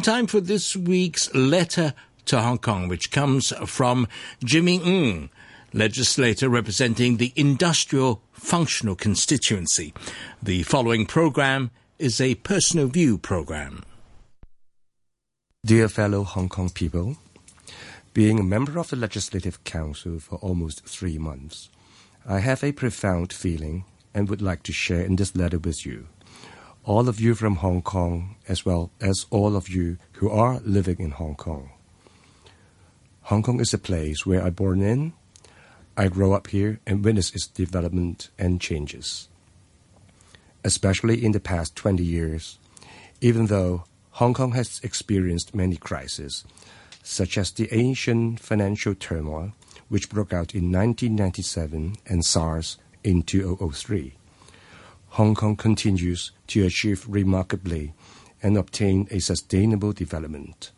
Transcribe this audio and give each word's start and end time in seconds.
And 0.00 0.04
time 0.06 0.28
for 0.28 0.40
this 0.40 0.74
week's 0.74 1.30
letter 1.34 1.92
to 2.24 2.40
Hong 2.40 2.56
Kong, 2.56 2.88
which 2.88 3.10
comes 3.10 3.52
from 3.66 4.08
Jimmy 4.42 4.76
Ng, 4.82 5.28
legislator 5.74 6.48
representing 6.48 7.18
the 7.18 7.34
Industrial 7.36 8.22
Functional 8.32 8.94
Constituency. 8.96 9.92
The 10.42 10.62
following 10.62 11.04
program 11.04 11.70
is 11.98 12.18
a 12.18 12.36
personal 12.36 12.86
view 12.86 13.18
program. 13.18 13.82
Dear 15.66 15.86
fellow 15.90 16.24
Hong 16.24 16.48
Kong 16.48 16.70
people, 16.70 17.18
being 18.14 18.38
a 18.40 18.42
member 18.42 18.78
of 18.78 18.88
the 18.88 18.96
Legislative 18.96 19.62
Council 19.64 20.18
for 20.18 20.36
almost 20.36 20.86
three 20.86 21.18
months, 21.18 21.68
I 22.26 22.38
have 22.38 22.64
a 22.64 22.72
profound 22.72 23.34
feeling 23.34 23.84
and 24.14 24.30
would 24.30 24.40
like 24.40 24.62
to 24.62 24.72
share 24.72 25.02
in 25.02 25.16
this 25.16 25.36
letter 25.36 25.58
with 25.58 25.84
you 25.84 26.06
all 26.84 27.08
of 27.08 27.20
you 27.20 27.34
from 27.34 27.56
Hong 27.56 27.82
Kong, 27.82 28.36
as 28.48 28.64
well 28.64 28.90
as 29.00 29.26
all 29.30 29.54
of 29.54 29.68
you 29.68 29.98
who 30.14 30.30
are 30.30 30.60
living 30.64 30.98
in 30.98 31.10
Hong 31.12 31.34
Kong. 31.34 31.70
Hong 33.22 33.42
Kong 33.42 33.60
is 33.60 33.74
a 33.74 33.78
place 33.78 34.24
where 34.24 34.42
I 34.42 34.50
born 34.50 34.80
in. 34.80 35.12
I 35.96 36.08
grow 36.08 36.32
up 36.32 36.48
here 36.48 36.80
and 36.86 37.04
witness 37.04 37.34
its 37.34 37.46
development 37.46 38.30
and 38.38 38.60
changes. 38.60 39.28
Especially 40.64 41.24
in 41.24 41.32
the 41.32 41.40
past 41.40 41.76
20 41.76 42.02
years, 42.02 42.58
even 43.20 43.46
though 43.46 43.84
Hong 44.12 44.34
Kong 44.34 44.52
has 44.52 44.80
experienced 44.82 45.54
many 45.54 45.76
crises, 45.76 46.44
such 47.02 47.36
as 47.36 47.50
the 47.50 47.68
Asian 47.72 48.36
financial 48.36 48.94
turmoil, 48.94 49.52
which 49.88 50.10
broke 50.10 50.32
out 50.32 50.54
in 50.54 50.72
1997, 50.72 51.96
and 52.06 52.24
SARS 52.24 52.78
in 53.04 53.22
2003. 53.22 54.14
Hong 55.14 55.34
Kong 55.34 55.56
continues 55.56 56.30
to 56.46 56.64
achieve 56.64 57.04
remarkably 57.08 57.94
and 58.40 58.56
obtain 58.56 59.08
a 59.10 59.18
sustainable 59.18 59.92
development. 59.92 60.70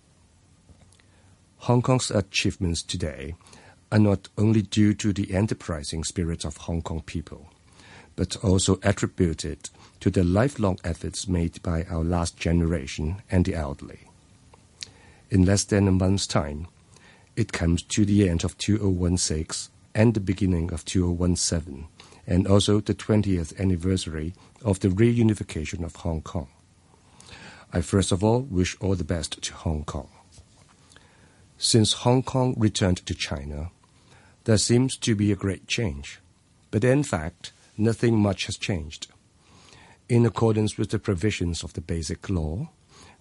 Hong 1.59 1.83
Kong's 1.83 2.11
achievements 2.11 2.83
today 2.83 3.35
are 3.93 3.99
not 3.99 4.31
only 4.39 4.63
due 4.63 4.95
to 4.95 5.13
the 5.13 5.35
enterprising 5.35 6.03
spirit 6.03 6.47
of 6.47 6.57
Hong 6.57 6.81
Kong 6.81 7.03
people, 7.03 7.51
but 8.17 8.43
also 8.43 8.81
attributed 8.83 9.69
to 10.01 10.09
the 10.09 10.25
lifelong 10.25 10.79
efforts 10.83 11.29
made 11.29 11.63
by 11.63 11.85
our 11.85 12.03
last 12.03 12.39
generation 12.39 13.21
and 13.31 13.45
the 13.45 13.55
elderly. 13.55 14.09
In 15.31 15.45
less 15.45 15.65
than 15.65 15.87
a 15.87 15.93
month's 15.93 16.27
time, 16.27 16.69
it 17.37 17.53
comes 17.53 17.83
to 17.83 18.07
the 18.07 18.31
end 18.31 18.45
of 18.45 18.57
2016 18.57 19.71
and 19.95 20.15
the 20.15 20.21
beginning 20.21 20.73
of 20.73 20.87
2017 20.87 21.87
and 22.27 22.47
also 22.47 22.81
the 22.81 22.95
20th 22.95 23.59
anniversary 23.59 24.35
of 24.65 24.81
the 24.81 24.89
reunification 24.89 25.85
of 25.85 25.97
Hong 25.97 26.23
Kong. 26.23 26.49
I 27.73 27.81
first 27.81 28.13
of 28.13 28.23
all 28.23 28.43
wish 28.43 28.77
all 28.81 28.95
the 28.95 29.05
best 29.05 29.43
to 29.43 29.55
Hong 29.55 29.85
Kong. 29.85 30.09
Since 31.59 31.93
Hong 32.05 32.23
Kong 32.23 32.55
returned 32.59 33.05
to 33.07 33.15
China, 33.15 33.71
there 34.45 34.59
seems 34.59 34.97
to 34.99 35.15
be 35.15 35.33
a 35.33 35.37
great 35.37 35.67
change, 35.67 36.21
but 36.71 36.85
in 36.85 37.03
fact, 37.03 37.53
nothing 37.79 38.19
much 38.19 38.47
has 38.47 38.57
changed. 38.57 39.07
In 40.09 40.27
accordance 40.27 40.77
with 40.77 40.91
the 40.91 40.99
provisions 40.99 41.63
of 41.63 41.73
the 41.73 41.81
Basic 41.81 42.29
Law, 42.29 42.71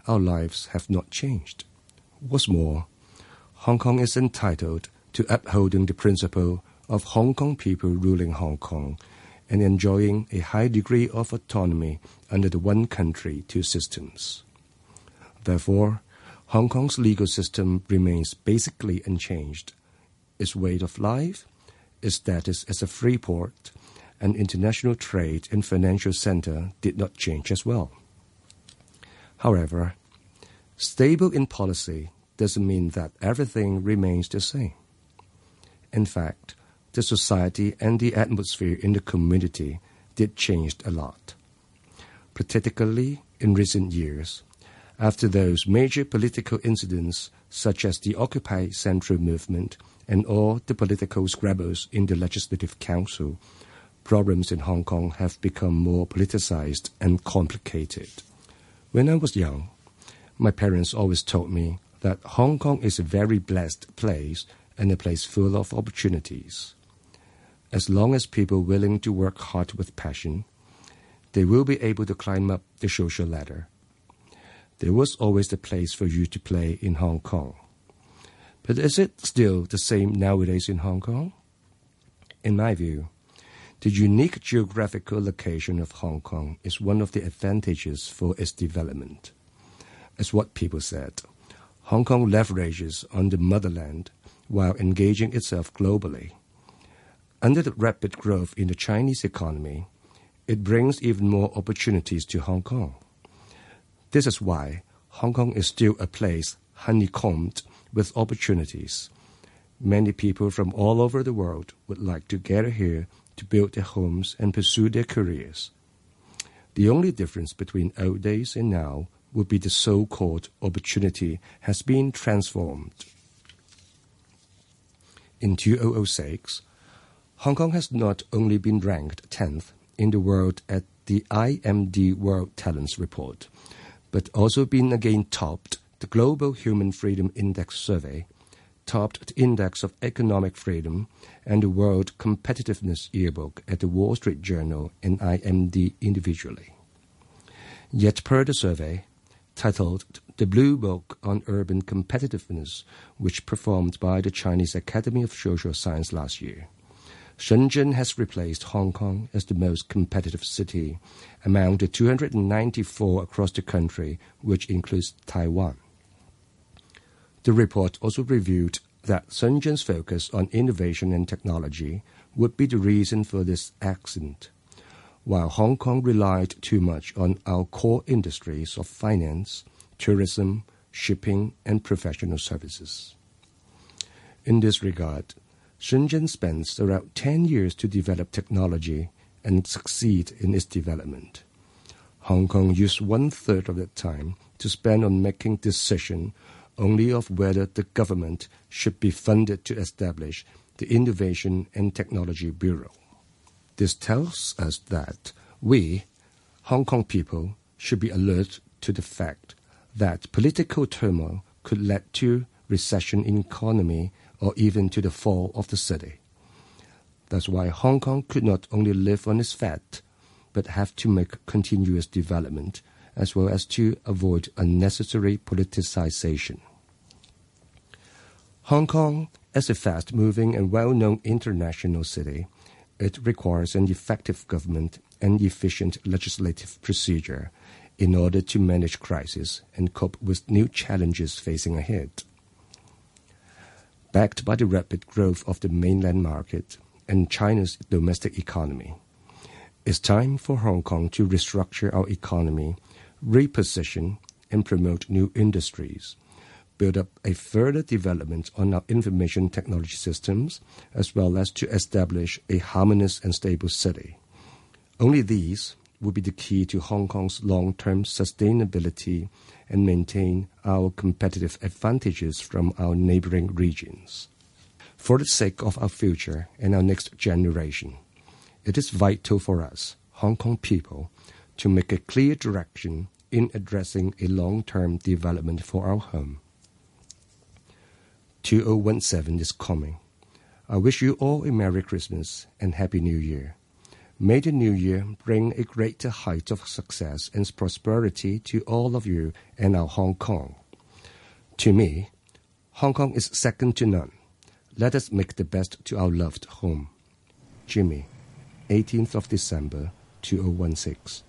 our 0.08 0.20
lives 0.20 0.68
have 0.74 0.90
not 0.90 1.12
changed. 1.12 1.64
What's 2.20 2.48
more, 2.48 2.88
Hong 3.54 3.78
Kong 3.78 4.00
is 4.00 4.18
entitled 4.18 4.90
to 5.14 5.32
upholding 5.32 5.86
the 5.86 5.94
principle 5.94 6.64
of 6.92 7.06
Hong 7.06 7.34
Kong 7.34 7.56
people 7.56 7.92
ruling 7.92 8.34
Hong 8.34 8.58
Kong 8.58 9.00
and 9.50 9.62
enjoying 9.62 10.28
a 10.30 10.40
high 10.40 10.68
degree 10.68 11.08
of 11.08 11.32
autonomy 11.32 12.02
under 12.30 12.50
the 12.50 12.60
one 12.60 12.86
country, 12.86 13.46
two 13.48 13.64
systems. 13.64 14.44
Therefore, 15.46 16.02
Hong 16.48 16.68
Kong's 16.68 17.00
legal 17.00 17.28
system 17.28 17.82
remains 17.88 18.34
basically 18.34 19.02
unchanged. 19.06 19.72
Its 20.38 20.54
way 20.54 20.80
of 20.82 21.00
life, 21.00 21.48
its 22.02 22.16
status 22.16 22.66
as 22.66 22.82
a 22.82 22.88
free 22.88 23.18
port, 23.18 23.72
and 24.20 24.36
international 24.36 24.96
trade 24.96 25.48
and 25.50 25.66
financial 25.66 26.12
center 26.12 26.74
did 26.82 26.98
not 26.98 27.14
change 27.14 27.54
as 27.54 27.66
well. 27.66 27.94
However, 29.38 29.94
stable 30.76 31.32
in 31.32 31.48
policy 31.48 32.10
doesn't 32.36 32.68
mean 32.68 32.90
that 32.90 33.14
everything 33.22 33.82
remains 33.82 34.28
the 34.28 34.42
same. 34.42 34.74
In 35.94 36.06
fact, 36.06 36.56
the 36.94 37.02
society 37.02 37.76
and 37.80 38.00
the 38.00 38.16
atmosphere 38.16 38.78
in 38.82 38.94
the 38.94 39.00
community 39.00 39.80
did 40.16 40.36
change 40.36 40.76
a 40.86 40.92
lot. 40.92 41.34
Particularly 42.34 43.22
in 43.40 43.54
recent 43.54 43.94
years, 43.94 44.44
after 45.00 45.28
those 45.28 45.66
major 45.66 46.06
political 46.06 46.60
incidents 46.64 47.32
such 47.50 47.86
as 47.86 48.00
the 48.00 48.16
Occupy 48.16 48.70
Central 48.70 49.20
movement 49.20 49.78
and 50.08 50.26
all 50.26 50.62
the 50.66 50.76
political 50.76 51.28
scrabbles 51.28 51.88
in 51.92 52.06
the 52.06 52.16
Legislative 52.16 52.78
Council, 52.80 53.38
problems 54.04 54.52
in 54.52 54.60
Hong 54.60 54.84
Kong 54.84 55.12
have 55.18 55.40
become 55.42 55.74
more 55.76 56.06
politicized 56.06 56.90
and 57.00 57.24
complicated. 57.24 58.10
When 58.92 59.10
I 59.10 59.16
was 59.16 59.36
young, 59.36 59.70
my 60.38 60.52
parents 60.52 60.94
always 60.94 61.24
told 61.24 61.52
me 61.52 61.80
that 62.02 62.20
Hong 62.24 62.60
Kong 62.60 62.82
is 62.82 63.00
a 63.00 63.04
very 63.04 63.40
blessed 63.40 63.96
place 63.96 64.46
and 64.78 64.92
a 64.92 64.98
place 64.98 65.24
full 65.24 65.56
of 65.56 65.74
opportunities. 65.74 66.74
As 67.72 67.90
long 67.90 68.14
as 68.14 68.26
people 68.26 68.64
willing 68.64 69.00
to 69.00 69.14
work 69.14 69.38
hard 69.40 69.74
with 69.74 69.96
passion, 69.96 70.44
they 71.32 71.46
will 71.46 71.64
be 71.64 71.82
able 71.82 72.06
to 72.06 72.14
climb 72.14 72.52
up 72.52 72.64
the 72.80 72.90
social 72.90 73.26
ladder. 73.26 73.68
There 74.80 74.92
was 74.92 75.16
always 75.20 75.48
the 75.48 75.58
place 75.58 75.94
for 75.94 76.06
you 76.06 76.26
to 76.26 76.40
play 76.40 76.80
in 76.82 76.96
Hong 76.96 77.22
Kong. 77.22 77.56
But 78.64 78.78
is 78.78 79.00
it 79.00 79.22
still 79.22 79.64
the 79.64 79.78
same 79.78 80.12
nowadays 80.12 80.68
in 80.68 80.80
Hong 80.80 81.00
Kong? 81.00 81.34
In 82.44 82.58
my 82.58 82.76
view, 82.76 83.08
the 83.80 83.90
unique 83.90 84.42
geographical 84.42 85.24
location 85.24 85.80
of 85.80 85.92
Hong 85.92 86.20
Kong 86.22 86.58
is 86.64 86.82
one 86.82 87.02
of 87.02 87.14
the 87.14 87.24
advantages 87.24 88.08
for 88.08 88.36
its 88.38 88.52
development. 88.52 89.32
As 90.20 90.34
what 90.34 90.54
people 90.54 90.82
said, 90.82 91.22
Hong 91.84 92.04
Kong 92.04 92.30
leverages 92.30 93.06
on 93.14 93.30
the 93.30 93.38
motherland 93.38 94.12
while 94.50 94.76
engaging 94.76 95.34
itself 95.34 95.74
globally. 95.74 96.32
Under 97.44 97.64
the 97.64 97.72
rapid 97.72 98.18
growth 98.20 98.54
in 98.56 98.68
the 98.68 98.76
Chinese 98.76 99.24
economy, 99.24 99.88
it 100.48 100.64
brings 100.64 101.02
even 101.02 101.28
more 101.28 101.52
opportunities 101.56 102.24
to 102.26 102.40
Hong 102.40 102.62
Kong. 102.62 102.96
This 104.12 104.28
is 104.28 104.42
why 104.42 104.84
Hong 105.10 105.34
Kong 105.34 105.54
is 105.54 105.68
still 105.68 105.96
a 106.00 106.06
place 106.06 106.58
honeycombed 106.74 107.64
with 107.92 108.16
opportunities. 108.16 109.10
Many 109.80 110.12
people 110.12 110.52
from 110.52 110.72
all 110.76 111.02
over 111.02 111.24
the 111.24 111.34
world 111.34 111.74
would 111.88 111.98
like 111.98 112.28
to 112.28 112.38
gather 112.38 112.70
here 112.70 113.08
to 113.38 113.46
build 113.46 113.74
their 113.74 113.84
homes 113.84 114.36
and 114.38 114.54
pursue 114.54 114.90
their 114.90 115.04
careers. 115.04 115.72
The 116.76 116.90
only 116.90 117.12
difference 117.12 117.54
between 117.54 117.92
old 117.98 118.22
days 118.22 118.56
and 118.56 118.70
now 118.70 119.08
would 119.34 119.48
be 119.48 119.58
the 119.58 119.70
so 119.72 120.06
called 120.06 120.50
opportunity 120.62 121.40
has 121.62 121.82
been 121.82 122.12
transformed. 122.12 122.94
In 125.40 125.56
2006, 125.56 126.62
Hong 127.42 127.56
Kong 127.56 127.72
has 127.72 127.92
not 127.92 128.22
only 128.32 128.60
been 128.60 128.78
ranked 128.78 129.28
10th 129.32 129.72
in 129.98 130.12
the 130.12 130.20
world 130.20 130.62
at 130.70 130.84
the 131.08 131.26
IMD 131.32 132.14
World 132.14 132.56
Talents 132.56 133.00
Report, 133.00 133.48
but 134.12 134.30
also 134.36 134.64
been 134.64 134.94
again 134.94 135.26
topped 135.32 135.80
the 136.02 136.06
Global 136.06 136.54
Human 136.54 136.92
Freedom 136.92 137.32
Index 137.34 137.80
survey, 137.80 138.28
topped 138.86 139.26
the 139.26 139.42
Index 139.42 139.82
of 139.82 139.92
Economic 140.04 140.56
Freedom, 140.56 141.08
and 141.44 141.64
the 141.64 141.70
World 141.72 142.16
Competitiveness 142.20 143.10
Yearbook 143.12 143.64
at 143.68 143.80
the 143.80 143.88
Wall 143.88 144.16
Street 144.16 144.44
Journal 144.44 144.92
and 145.02 145.20
IMD 145.20 145.96
individually. 146.00 146.76
Yet, 147.92 148.24
per 148.24 148.44
the 148.44 148.54
survey, 148.54 149.06
titled 149.56 150.06
The 150.38 150.46
Blue 150.46 150.78
Book 150.78 151.18
on 151.24 151.42
Urban 151.48 151.82
Competitiveness, 151.82 152.84
which 153.18 153.48
performed 153.48 154.00
by 154.00 154.22
the 154.22 154.30
Chinese 154.30 154.76
Academy 154.76 155.24
of 155.24 155.34
Social 155.34 155.74
Science 155.74 156.14
last 156.14 156.40
year, 156.40 156.68
Shenzhen 157.42 157.94
has 157.96 158.20
replaced 158.20 158.66
Hong 158.66 158.94
Kong 158.94 159.28
as 159.34 159.46
the 159.46 159.56
most 159.56 159.90
competitive 159.90 160.44
city 160.44 161.00
among 161.44 161.78
the 161.78 161.88
294 161.88 163.24
across 163.24 163.52
the 163.52 163.64
country, 163.64 164.20
which 164.42 164.70
includes 164.70 165.16
Taiwan. 165.26 165.78
The 167.42 167.52
report 167.52 167.98
also 168.00 168.24
reviewed 168.24 168.78
that 169.06 169.30
Shenzhen's 169.30 169.82
focus 169.82 170.30
on 170.30 170.50
innovation 170.52 171.12
and 171.12 171.28
technology 171.28 172.04
would 172.36 172.56
be 172.56 172.68
the 172.68 172.78
reason 172.78 173.24
for 173.24 173.44
this 173.44 173.72
accent, 173.82 174.52
while 175.24 175.50
Hong 175.50 175.78
Kong 175.78 176.04
relied 176.04 176.62
too 176.62 176.80
much 176.80 177.12
on 177.18 177.40
our 177.48 177.66
core 177.66 178.04
industries 178.06 178.78
of 178.78 178.86
finance, 178.86 179.66
tourism, 179.98 180.64
shipping, 180.92 181.56
and 181.66 181.84
professional 181.84 182.38
services. 182.38 183.16
In 184.46 184.60
this 184.60 184.84
regard, 184.84 185.34
Shenzhen 185.82 186.30
spends 186.30 186.80
around 186.80 187.16
10 187.16 187.46
years 187.46 187.74
to 187.76 187.88
develop 187.88 188.30
technology 188.30 189.10
and 189.44 189.66
succeed 189.66 190.32
in 190.40 190.54
its 190.54 190.66
development. 190.66 191.44
Hong 192.20 192.48
Kong 192.48 192.76
used 192.76 193.02
one 193.02 193.32
third 193.32 193.68
of 193.68 193.78
that 193.78 193.96
time 193.96 194.36
to 194.60 194.70
spend 194.70 195.04
on 195.04 195.24
making 195.24 195.56
decision 195.58 196.34
only 196.78 197.12
of 197.12 197.32
whether 197.32 197.66
the 197.66 197.82
government 197.96 198.48
should 198.70 199.00
be 199.00 199.10
funded 199.10 199.66
to 199.66 199.76
establish 199.76 200.46
the 200.78 200.86
Innovation 200.86 201.66
and 201.74 201.96
Technology 201.96 202.52
Bureau. 202.52 202.92
This 203.78 203.96
tells 203.96 204.54
us 204.60 204.78
that 204.90 205.32
we, 205.62 206.04
Hong 206.64 206.86
Kong 206.86 207.04
people, 207.04 207.56
should 207.76 208.00
be 208.00 208.12
alert 208.12 208.60
to 208.82 208.94
the 208.94 209.02
fact 209.02 209.56
that 209.96 210.32
political 210.32 210.86
turmoil 210.86 211.44
could 211.64 211.82
lead 211.82 212.04
to 212.14 212.46
recession 212.70 213.26
in 213.26 213.40
economy 213.40 214.12
or 214.42 214.54
even 214.58 214.90
to 214.90 215.02
the 215.02 215.12
fall 215.12 215.52
of 215.56 215.70
the 215.70 215.78
city. 215.78 216.16
That's 217.30 217.48
why 217.48 217.70
Hong 217.70 218.02
Kong 218.02 218.24
could 218.28 218.44
not 218.44 218.68
only 218.72 218.92
live 218.92 219.28
on 219.28 219.40
its 219.40 219.54
fat, 219.54 220.02
but 220.52 220.68
have 220.68 220.94
to 220.98 221.08
make 221.08 221.46
continuous 221.46 222.06
development 222.06 222.82
as 223.16 223.36
well 223.36 223.48
as 223.48 223.66
to 223.66 223.96
avoid 224.06 224.50
unnecessary 224.58 225.38
politicization. 225.38 226.60
Hong 228.64 228.88
Kong, 228.88 229.30
as 229.54 229.70
a 229.70 229.76
fast 229.76 230.14
moving 230.14 230.56
and 230.56 230.72
well 230.72 230.94
known 230.94 231.20
international 231.24 232.04
city, 232.04 232.48
it 233.00 233.18
requires 233.24 233.76
an 233.76 233.90
effective 233.90 234.48
government 234.48 235.00
and 235.22 235.42
efficient 235.42 235.98
legislative 236.06 236.82
procedure 236.82 237.52
in 237.98 238.16
order 238.16 238.42
to 238.42 238.60
manage 238.60 239.00
crisis 239.00 239.62
and 239.76 239.94
cope 239.94 240.22
with 240.22 240.50
new 240.50 240.68
challenges 240.68 241.40
facing 241.40 241.78
ahead. 241.78 242.24
Backed 244.12 244.44
by 244.44 244.58
the 244.58 244.66
rapid 244.66 245.08
growth 245.08 245.48
of 245.48 245.62
the 245.62 245.70
mainland 245.70 246.22
market 246.22 246.78
and 247.08 247.30
China's 247.30 247.78
domestic 247.90 248.38
economy, 248.38 248.94
it's 249.86 250.00
time 250.00 250.38
for 250.38 250.58
Hong 250.58 250.84
Kong 250.84 251.10
to 251.12 251.26
restructure 251.26 251.94
our 251.94 252.08
economy, 252.10 252.76
reposition 253.26 254.18
and 254.52 254.66
promote 254.66 255.10
new 255.10 255.32
industries, 255.34 256.18
build 256.78 256.98
up 256.98 257.08
a 257.24 257.34
further 257.34 257.82
development 257.82 258.52
on 258.58 258.74
our 258.74 258.84
information 258.90 259.50
technology 259.50 259.96
systems, 259.96 260.60
as 260.94 261.16
well 261.16 261.38
as 261.38 261.50
to 261.52 261.70
establish 261.70 262.38
a 262.50 262.58
harmonious 262.58 263.22
and 263.22 263.34
stable 263.34 263.70
city. 263.70 264.18
Only 265.00 265.22
these 265.22 265.78
will 266.02 266.12
be 266.12 266.22
the 266.22 266.32
key 266.32 266.66
to 266.66 266.80
Hong 266.80 267.08
Kong's 267.08 267.44
long 267.44 267.74
term 267.76 268.04
sustainability 268.04 269.30
and 269.70 269.86
maintain 269.86 270.48
our 270.66 270.90
competitive 270.90 271.58
advantages 271.62 272.42
from 272.42 272.74
our 272.78 272.96
neighboring 272.96 273.54
regions. 273.54 274.28
For 274.98 275.18
the 275.18 275.26
sake 275.26 275.62
of 275.62 275.78
our 275.82 275.90
future 275.90 276.50
and 276.60 276.76
our 276.76 276.84
next 276.84 277.18
generation, 277.18 277.98
it 278.66 278.78
is 278.78 278.90
vital 278.90 279.40
for 279.40 279.62
us, 279.62 279.96
Hong 280.14 280.36
Kong 280.36 280.58
people, 280.58 281.12
to 281.58 281.70
make 281.70 281.92
a 281.92 281.98
clear 281.98 282.36
direction 282.36 283.08
in 283.32 283.50
addressing 283.54 284.14
a 284.20 284.28
long 284.28 284.64
term 284.64 284.98
development 284.98 285.64
for 285.64 285.88
our 285.88 285.98
home. 285.98 286.42
2017 288.44 289.40
is 289.40 289.52
coming. 289.52 289.98
I 290.68 290.78
wish 290.78 291.02
you 291.02 291.14
all 291.14 291.44
a 291.46 291.52
Merry 291.52 291.84
Christmas 291.84 292.48
and 292.60 292.76
Happy 292.76 293.00
New 293.00 293.18
Year. 293.18 293.56
May 294.24 294.40
the 294.40 294.52
new 294.52 294.72
year 294.72 295.04
bring 295.26 295.52
a 295.58 295.64
greater 295.64 296.12
height 296.12 296.52
of 296.52 296.68
success 296.68 297.32
and 297.34 297.56
prosperity 297.56 298.38
to 298.42 298.62
all 298.68 298.96
of 298.96 299.08
you 299.08 299.34
and 299.58 299.76
our 299.76 299.88
Hong 299.88 300.14
Kong. 300.14 300.54
To 301.58 301.74
me, 301.74 302.12
Hong 302.74 302.94
Kong 302.94 303.14
is 303.14 303.32
second 303.34 303.76
to 303.78 303.88
none. 303.88 304.12
Let 304.78 304.94
us 304.94 305.12
make 305.12 305.38
the 305.38 305.44
best 305.44 305.84
to 305.86 305.98
our 305.98 306.12
loved 306.12 306.46
home. 306.46 306.90
Jimmy, 307.66 308.06
18th 308.70 309.16
of 309.16 309.28
December, 309.28 309.92
2016. 310.22 311.26